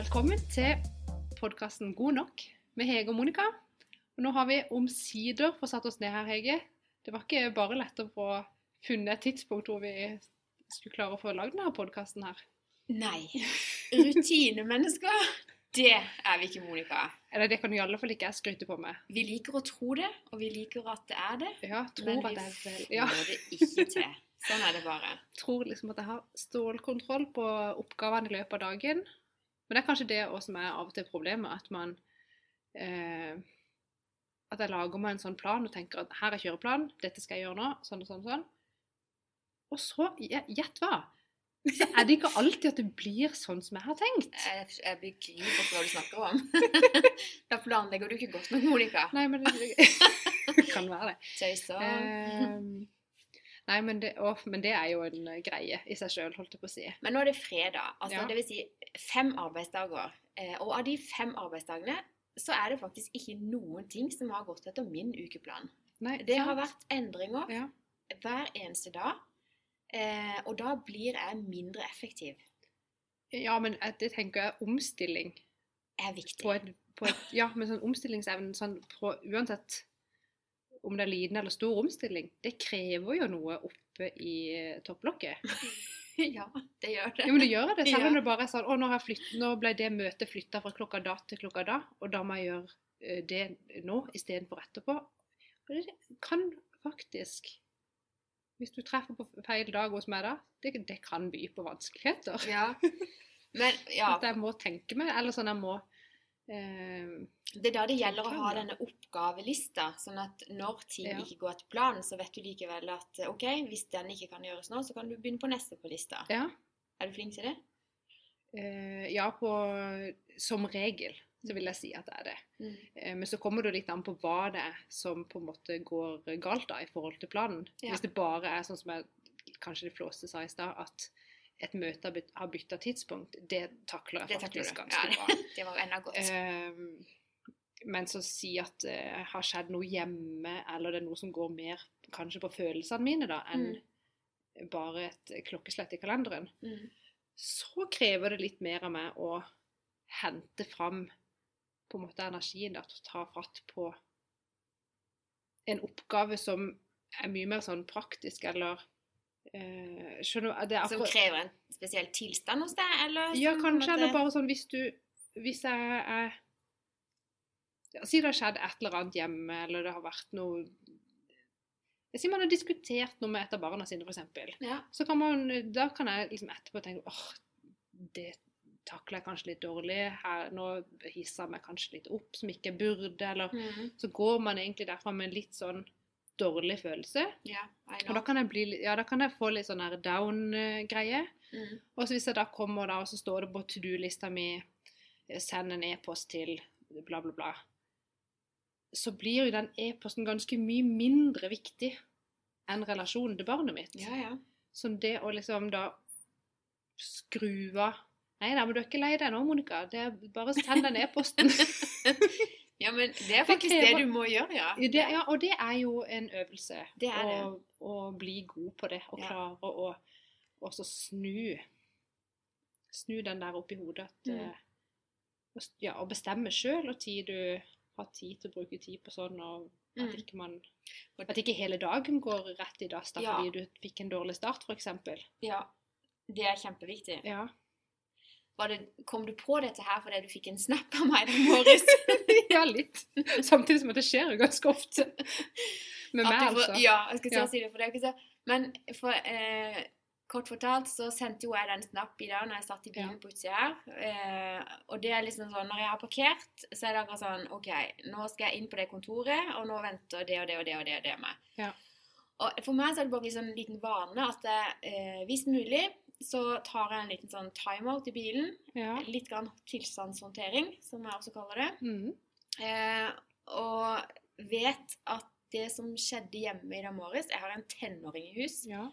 [0.00, 0.78] Velkommen til
[1.36, 2.42] podkasten God nok
[2.80, 3.44] med Hege og Monica.
[4.16, 6.54] Og nå har vi omsider fått satt oss ned her, Hege.
[7.04, 8.28] Det var ikke bare lett å få
[8.86, 9.92] funnet et tidspunkt hvor vi
[10.72, 12.40] skulle klare å få lagd denne podkasten her.
[12.96, 13.28] Nei.
[13.92, 15.28] Rutinemennesker,
[15.76, 17.04] det er vi ikke, Monica.
[17.28, 19.04] Eller det kan i alle fall ikke jeg skryte på meg.
[19.12, 21.54] Vi liker å tro det, og vi liker at det er det.
[21.74, 24.18] Ja, tror Men at det er vel får Ja, det ikke til.
[24.48, 25.16] Sånn er det bare.
[25.36, 27.48] tror liksom at jeg har stålkontroll på
[27.84, 29.04] oppgavene i løpet av dagen.
[29.70, 31.94] Men det er kanskje det også som er av og til problemet, at man
[32.74, 33.38] eh,
[34.50, 37.38] At jeg lager meg en sånn plan og tenker at her er kjøreplanen, dette skal
[37.38, 38.42] jeg gjøre nå, sånn og sånn og sånn.
[39.70, 41.04] Og så, gjett hva?
[41.70, 44.34] Så er det ikke alltid at det blir sånn som jeg har tenkt.
[44.42, 46.40] Jeg, jeg begriper ikke hva du snakker om.
[47.52, 49.04] da planlegger du ikke godt nok, Monica.
[49.14, 51.16] Nei, men det kan være det.
[51.38, 51.84] Tøyser.
[51.84, 52.72] Ehm,
[53.70, 56.60] nei, men det, å, men det er jo en greie i seg sjøl, holdt jeg
[56.62, 56.86] på å si.
[57.04, 58.26] Men nå er det fredag, altså Ja.
[58.28, 58.64] det vil si
[58.98, 60.12] fem arbeidsdager.
[60.40, 61.96] Eh, og av de fem arbeidsdagene
[62.40, 65.68] så er det faktisk ikke noen ting som har gått etter min ukeplan.
[66.00, 67.66] Nei, Det har vært endringer Ja.
[68.22, 69.18] hver eneste dag.
[69.92, 72.36] Eh, og da blir jeg mindre effektiv.
[73.32, 75.32] ja, men eh, det tenker jeg omstilling
[75.98, 76.42] Er viktig.
[76.42, 79.84] på et, på et Ja, men sånn omstillingsevnen sånn på, Uansett
[80.82, 85.44] om det er liten eller stor omstilling, det krever jo noe oppe i eh, topplokket.
[86.36, 86.46] ja,
[86.80, 87.26] det gjør det.
[87.26, 87.86] Ja, men det gjør det.
[87.88, 90.72] Selv om det bare er sånn Å, nå, flytt, nå ble det møtet flytta fra
[90.76, 94.96] klokka da til klokka da, og da må jeg gjøre eh, det nå istedenfor etterpå.
[95.70, 96.48] Og det kan
[96.82, 97.52] faktisk
[98.60, 102.40] Hvis du treffer på feil dag hos meg da, det, det kan by på vanskeligheter.
[102.48, 102.66] Ja.
[103.56, 105.78] Men ja, At jeg må tenke meg, eller sånn jeg må
[106.50, 111.18] det er da det gjelder å ha denne oppgavelista, sånn at når ting Ja.
[111.22, 114.46] ikke går etter planen, så vet du likevel at eh, ok, hvis den ikke kan
[114.46, 116.24] gjøres nå, så kan du begynne på neste på lista.
[116.30, 116.48] Ja.
[117.00, 117.56] Er du flink til det?
[118.58, 119.50] Eh, ja, på,
[120.36, 122.38] som regel så vil jeg si at det er det.
[122.58, 122.74] Mm.
[122.94, 125.78] Eh, men så kommer det litt an på hva det er som på en måte
[125.86, 127.64] går galt da i forhold til planen.
[127.80, 127.94] Ja.
[127.94, 129.06] Hvis det bare er sånn som jeg,
[129.62, 131.10] kanskje de flåste sa i stad, at
[131.60, 135.36] et møte har byt- bytta tidspunkt, det takler jeg Det faktisk takler ganske bra.
[135.56, 136.16] det, var enda godt.
[136.16, 136.72] Eh,
[137.84, 138.96] men så si at det
[139.32, 141.80] har skjedd noe hjemme, eller det er noe som går mer
[142.12, 143.80] kanskje på følelsene mine da, enn
[144.70, 146.90] bare et klokkeslett i kalenderen Mm.
[147.36, 149.42] så krever det litt mer av meg å
[150.20, 151.04] hente fram
[151.88, 153.94] på en måte energien da, til å ta fatt på
[155.70, 156.66] en oppgave som
[157.22, 158.80] er mye mer sånn praktisk, eller
[159.54, 160.66] eh, Skjønner?
[160.70, 163.34] Det er Som krever en spesiell tilstand hos deg, eller?
[163.40, 164.80] ja, kanskje, eller bare sånn hvis du
[165.40, 166.32] Hvis jeg er
[167.94, 170.64] ja, Si det har skjedd et eller annet hjemme, eller det har vært noe
[172.18, 174.56] sier man har diskutert noe med et av barna sine, f.eks.
[174.66, 174.80] Ja.
[174.90, 177.20] Så kan man, da kan jeg liksom etterpå tenke åh,
[178.16, 178.32] det
[178.90, 179.98] takler jeg kanskje litt dårlig.
[180.24, 180.64] Her, nå
[181.04, 183.28] hisser jeg meg kanskje litt opp som ikke burde.
[183.28, 183.92] Eller Mm.
[183.96, 185.84] så går man egentlig derfra med litt sånn
[186.40, 187.24] dårlig følelse.
[187.46, 187.68] Yeah,
[188.08, 191.22] Og da kan jeg, bli, ja, da kan jeg få litt sånn down-greie.
[191.50, 191.72] Mm.
[191.96, 194.52] Og så hvis jeg da kommer da, og så står det på to do-lista mi
[194.56, 196.56] eh, send en e-post til
[197.06, 197.54] bla, bla, bla,
[198.92, 201.92] så blir jo den e-posten ganske mye mindre viktig
[202.70, 203.98] enn relasjonen til barnet mitt.
[203.98, 204.36] Ja, ja.
[204.74, 205.88] Som det å liksom da
[207.00, 208.06] skru av
[208.40, 209.82] Nei da, men du er ikke lei deg nå, Monica.
[209.92, 211.50] Det er bare send den e-posten.
[212.80, 214.74] ja, men det er faktisk det, krever- du må gjøre, ja.
[214.76, 216.86] Det, ja, og det er jo en øvelse.
[217.00, 217.40] Det er det.
[217.44, 219.26] Å, å bli god på det, og Ja.
[219.28, 219.94] klare å
[220.62, 221.58] også snu
[222.92, 224.38] Snu den der opp i hodet at Mm.
[224.40, 224.54] eh,
[225.56, 227.60] og Ja, og bestemme sjøl når tid du
[227.98, 230.16] har tid til å bruke tid på sånn, og at Mm.
[230.18, 230.60] ikke man
[231.18, 233.36] At ikke hele dagen går rett i dass da Ja.
[233.36, 234.86] fordi du fikk en dårlig start, f.eks.
[235.42, 235.62] Ja,
[236.28, 237.24] det er kjempeviktig.
[237.24, 237.48] Ja.
[238.68, 241.84] Det, kom du på dette her fordi du fikk en snap av meg i morges?
[242.54, 243.04] ja, litt.
[243.46, 245.06] Samtidig som at det skjer jo ganske ofte.
[246.12, 246.74] Med meg, altså.
[246.82, 247.46] Ja, jeg skal Ja.
[247.46, 248.14] si det, for det er ikke så
[248.50, 249.80] Men for, eh,
[250.30, 253.12] kort fortalt så sendte jo jeg den snap i dag når jeg satt i bilen
[253.12, 253.18] Ja.
[253.22, 253.74] på utsida her.
[253.98, 257.46] Eh, og det er liksom sånn, når jeg har parkert, så er det akkurat sånn
[257.52, 257.70] OK,
[258.10, 260.76] nå skal jeg inn på det kontoret, og nå venter det og det og det
[260.78, 261.36] og det, og det meg.
[261.58, 261.72] Ja.
[262.40, 265.24] Og for meg så er det bare en sånn en liten vane at jeg, eh,
[265.28, 265.82] hvis mulig
[266.20, 268.50] så tar jeg en liten sånn timeout i bilen.
[268.76, 268.98] Ja.
[269.08, 271.70] Litt grann tilstandshåndtering, som jeg også kaller det.
[271.80, 272.10] Mm.
[272.60, 273.10] Eh,
[273.56, 278.42] og vet at det som skjedde hjemme i dag morges Jeg har en tenåring i
[278.42, 278.64] hus.
[278.70, 278.88] ja.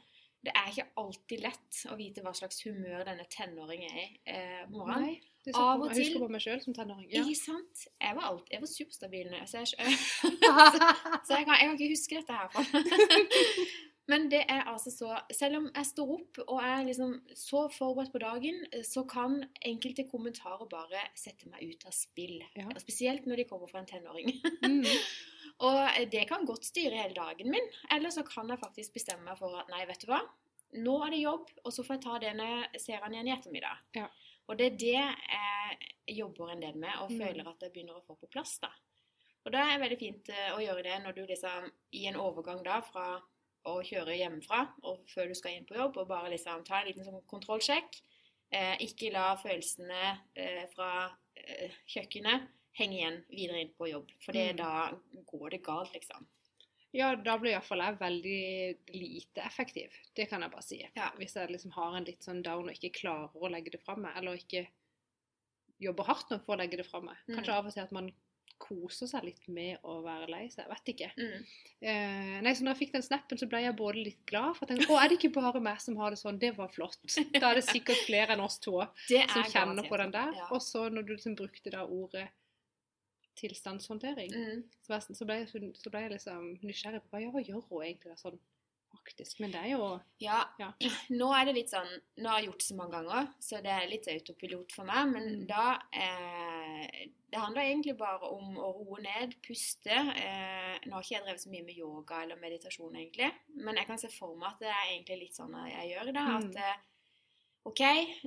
[0.48, 4.62] Det er ikke alltid lett å vite hva slags humør denne tenåringen er i eh,
[4.70, 5.10] morgenen.
[5.10, 5.16] Nei.
[5.48, 7.08] Er Av så, og jeg husker på meg sjøl som tenåring.
[7.12, 7.24] Ja.
[7.24, 7.84] Ikke sant?
[8.04, 9.34] Jeg var, alt, jeg var superstabil.
[9.50, 9.68] Så jeg,
[11.26, 12.50] så jeg, kan, jeg kan ikke huske dette her.
[14.08, 18.14] Men det er altså så Selv om jeg står opp og er liksom så forberedt
[18.14, 22.38] på dagen, så kan enkelte kommentarer bare sette meg ut av spill.
[22.56, 22.70] Ja.
[22.80, 24.32] Spesielt når de kommer fra en tenåring.
[24.64, 24.86] Mm.
[25.68, 25.80] og
[26.14, 27.68] det kan godt styre hele dagen min.
[27.92, 30.22] Eller så kan jeg faktisk bestemme meg for at nei, vet du hva.
[30.78, 33.30] Nå er det jobb, og så får jeg ta det når jeg ser han igjen
[33.30, 33.86] i ettermiddag.
[33.96, 34.08] Ja.
[34.48, 37.20] Og det er det jeg jobber en del med, og Mm.
[37.20, 38.60] føler at jeg begynner å få på plass.
[38.64, 38.70] da.
[39.46, 42.16] Og da er det veldig fint eh, å gjøre det når du liksom i en
[42.20, 43.22] overgang da fra
[43.68, 46.88] å kjøre hjemmefra og før du skal inn på jobb, og bare liksom ta en
[46.90, 48.00] liten sånn kontrollsjekk.
[48.52, 50.04] Eh, ikke la følelsene
[50.40, 52.48] eh, fra eh, kjøkkenet
[52.80, 54.58] henge igjen videre inn på jobb, for det, Mm.
[54.58, 56.26] da går det galt, liksom.
[56.94, 59.92] Ja, da blir iallfall jeg veldig lite effektiv.
[60.16, 60.78] Det kan jeg bare si.
[60.96, 61.10] Ja.
[61.18, 63.96] Hvis jeg liksom har en litt sånn down og ikke klarer å legge det fra
[64.00, 64.68] meg, eller ikke
[65.84, 67.18] jobber hardt nok for å legge det fra meg.
[67.28, 67.58] Kanskje Mm.
[67.58, 68.12] av og til at man
[68.58, 70.66] koser seg litt med å være lei seg.
[70.66, 71.10] Jeg vet ikke.
[71.18, 71.44] Mm.
[71.82, 74.66] Eh, nei, så når jeg fikk den snappen, så ble jeg både litt glad for
[74.66, 76.40] at jeg å, er det ikke bare meg som har det sånn?
[76.42, 76.98] Det var flott.
[77.38, 80.34] Da er det sikkert flere enn oss to som kjenner på den der.
[80.40, 80.48] Ja.
[80.52, 82.28] Og så når du liksom brukte da ordet
[83.38, 84.64] tilstandshåndtering, Mm.
[84.82, 87.30] så, var jeg, så, ble jeg, så- så ble jeg liksom nysgjerrig på hva, ja,
[87.30, 88.40] hva gjør hun egentlig da sånn
[88.94, 89.40] faktisk?
[89.40, 90.72] Men det er jo Ja, Ja.
[91.20, 93.72] nå er det litt sånn Nå har jeg gjort det så mange ganger, så det
[93.74, 95.08] er litt autopilot for meg.
[95.14, 95.48] Men Mm.
[95.48, 99.92] da eh, Det handler egentlig bare om å roe ned, puste.
[99.92, 103.32] Eh, nå har ikke jeg drevet så mye med yoga eller meditasjon, egentlig.
[103.56, 106.24] Men jeg kan se for meg at det er egentlig litt sånn jeg gjør det.
[106.24, 106.38] Mm.
[106.38, 106.78] At eh,
[107.68, 107.82] OK,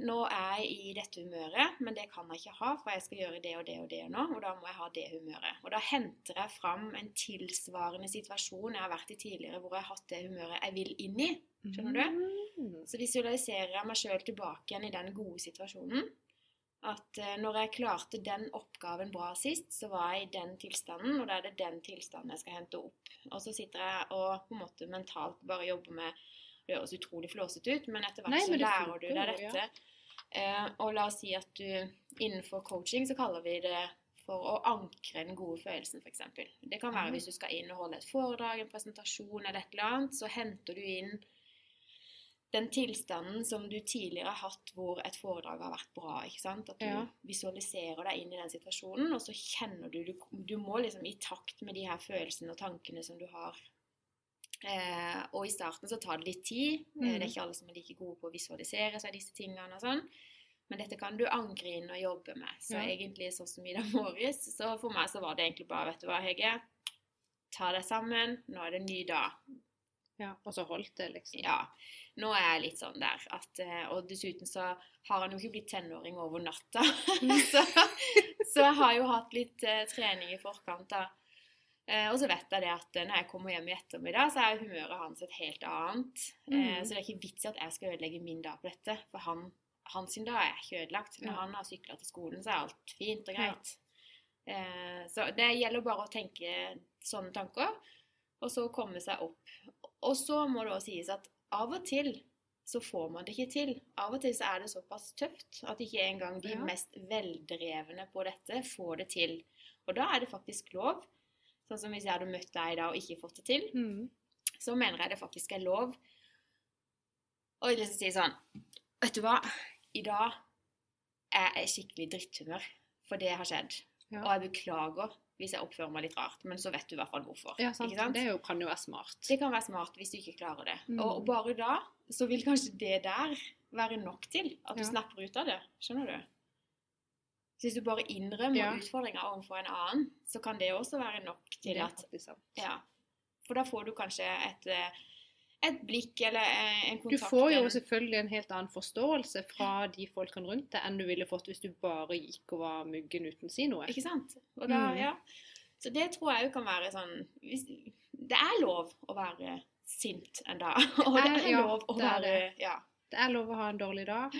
[0.04, 3.20] nå er jeg i dette humøret, men det kan jeg ikke ha, for jeg skal
[3.22, 5.62] gjøre det og det og det nå, og da må jeg ha det humøret.
[5.64, 9.86] Og da henter jeg fram en tilsvarende situasjon jeg har vært i tidligere, hvor jeg
[9.86, 11.30] har hatt det humøret jeg vil inn i.
[11.60, 12.20] Skjønner du?
[12.60, 12.74] Mm.
[12.88, 16.10] Så visualiserer jeg meg sjøl tilbake igjen i den gode situasjonen.
[16.90, 21.18] At eh, når jeg klarte den oppgaven bra sist, så var jeg i den tilstanden,
[21.20, 23.10] og da er det den tilstanden jeg skal hente opp.
[23.30, 26.22] Og så sitter jeg og på en måte mentalt bare jobber med
[26.70, 29.30] Det høres utrolig flåsete ut, men etter hvert Nei, så men så lærer du deg
[29.32, 29.52] dette.
[29.52, 29.86] dette.
[30.38, 31.66] Eh, og la oss si at du
[32.22, 33.80] innenfor coaching så kaller vi det
[34.22, 36.20] for å ankre den gode følelsen, f.eks.
[36.62, 37.10] Det kan være Ah.
[37.10, 40.28] hvis du skal inn og holde et foredrag, en presentasjon eller et eller annet, så
[40.30, 41.16] henter du inn
[42.52, 46.20] den tilstanden som du tidligere har hatt hvor et foredrag har vært bra.
[46.26, 46.70] ikke sant?
[46.70, 47.06] At du Ja.
[47.26, 51.14] visualiserer deg inn i den situasjonen, og så kjenner du Du, du må liksom i
[51.18, 53.56] takt med de her følelsene og tankene som du har.
[54.60, 56.82] Eh, og i starten så tar det litt tid.
[56.96, 57.06] Mm.
[57.06, 59.80] det er ikke alle som er like gode på å visualisere seg disse tingene og
[59.84, 60.02] sånn.
[60.70, 62.60] Men dette kan du angre inn og jobbe med.
[62.62, 62.84] Så Ja.
[62.86, 66.00] egentlig sånn som i dag morges, så for meg så var det egentlig bare, vet
[66.00, 66.60] du hva, Hege.
[67.50, 68.42] Ta deg sammen.
[68.48, 69.32] Nå er det en ny dag.
[70.20, 71.40] Ja, og så holdt det, liksom.
[71.42, 71.66] Ja.
[72.20, 74.66] Nå er jeg litt sånn der at eh, Og dessuten så
[75.08, 76.82] har han jo ikke blitt tenåring over natta.
[77.50, 77.62] så,
[78.52, 81.06] så jeg har jo hatt litt eh, trening i forkant, da.
[81.90, 84.44] Eh, og så vet jeg det at eh, når jeg kommer hjem i ettermiddag, så
[84.46, 86.26] er humøret hans et helt annet.
[86.46, 86.84] Eh, Mhm.
[86.84, 89.18] så det er ikke vits i at jeg skal ødelegge min dag på dette, for
[89.26, 89.50] han,
[89.94, 91.20] hans dag er ikke ødelagt.
[91.20, 91.40] Når Ja.
[91.40, 93.76] han har sykla til skolen, så er alt fint og greit.
[94.46, 95.06] Ja.
[95.08, 97.68] så det gjelder bare å tenke sånne tanker,
[98.42, 99.38] og så komme seg opp.
[100.02, 102.22] Og så må det også sies at av og til
[102.66, 103.80] så får man det ikke til.
[103.98, 106.64] Av og til så er det såpass tøft at ikke engang de Ja.
[106.64, 109.44] mest veldrevne på dette får det til.
[109.88, 111.04] Og da er det faktisk lov.
[111.70, 114.08] Sånn som hvis jeg hadde møtt deg da og ikke fått det til, Mm.
[114.58, 115.94] så mener jeg det faktisk er lov
[117.62, 118.34] å liksom si sånn
[119.00, 119.38] Vet du hva,
[119.96, 120.34] i dag
[121.32, 122.64] er jeg i skikkelig dritthumør,
[123.08, 123.78] for det har skjedd.
[124.12, 124.20] Ja.
[124.26, 127.08] Og jeg beklager hvis jeg oppfører meg litt rart, men så vet du i hvert
[127.08, 127.54] fall hvorfor.
[127.62, 127.88] Ja, sant.
[127.94, 128.12] Ikke sant?
[128.18, 129.16] Det jo, kan jo være smart.
[129.26, 130.76] Det kan være smart hvis du ikke klarer det.
[130.90, 131.00] Mm.
[131.00, 131.78] Og bare da
[132.12, 133.32] så vil kanskje det der
[133.72, 134.90] være nok til at du Ja.
[134.90, 135.60] snapper ut av det.
[135.80, 136.26] Skjønner du?
[137.60, 138.70] Så hvis du bare innrømmer Ja.
[138.72, 142.04] utfordringer overfor en annen, så kan det også være nok til at.
[142.56, 142.78] Ja.
[143.46, 144.90] For da får du kanskje et, eh,
[145.68, 146.40] et blikk eller
[146.88, 150.80] en kontakt Du får jo selvfølgelig en helt annen forståelse fra de folkene rundt deg
[150.86, 153.84] enn du ville fått hvis du bare gikk og var muggen uten å si noe.
[153.92, 154.36] Ikke sant?
[154.56, 154.96] Og da, Mm.
[154.98, 155.16] ja.
[155.78, 157.66] Så det tror jeg jo kan være sånn hvis,
[158.12, 160.76] Det er lov å være sint en dag.
[161.06, 162.80] Og det er- ja, lov å det være Ja.
[163.10, 164.32] Det er lov å ha en dårlig dag.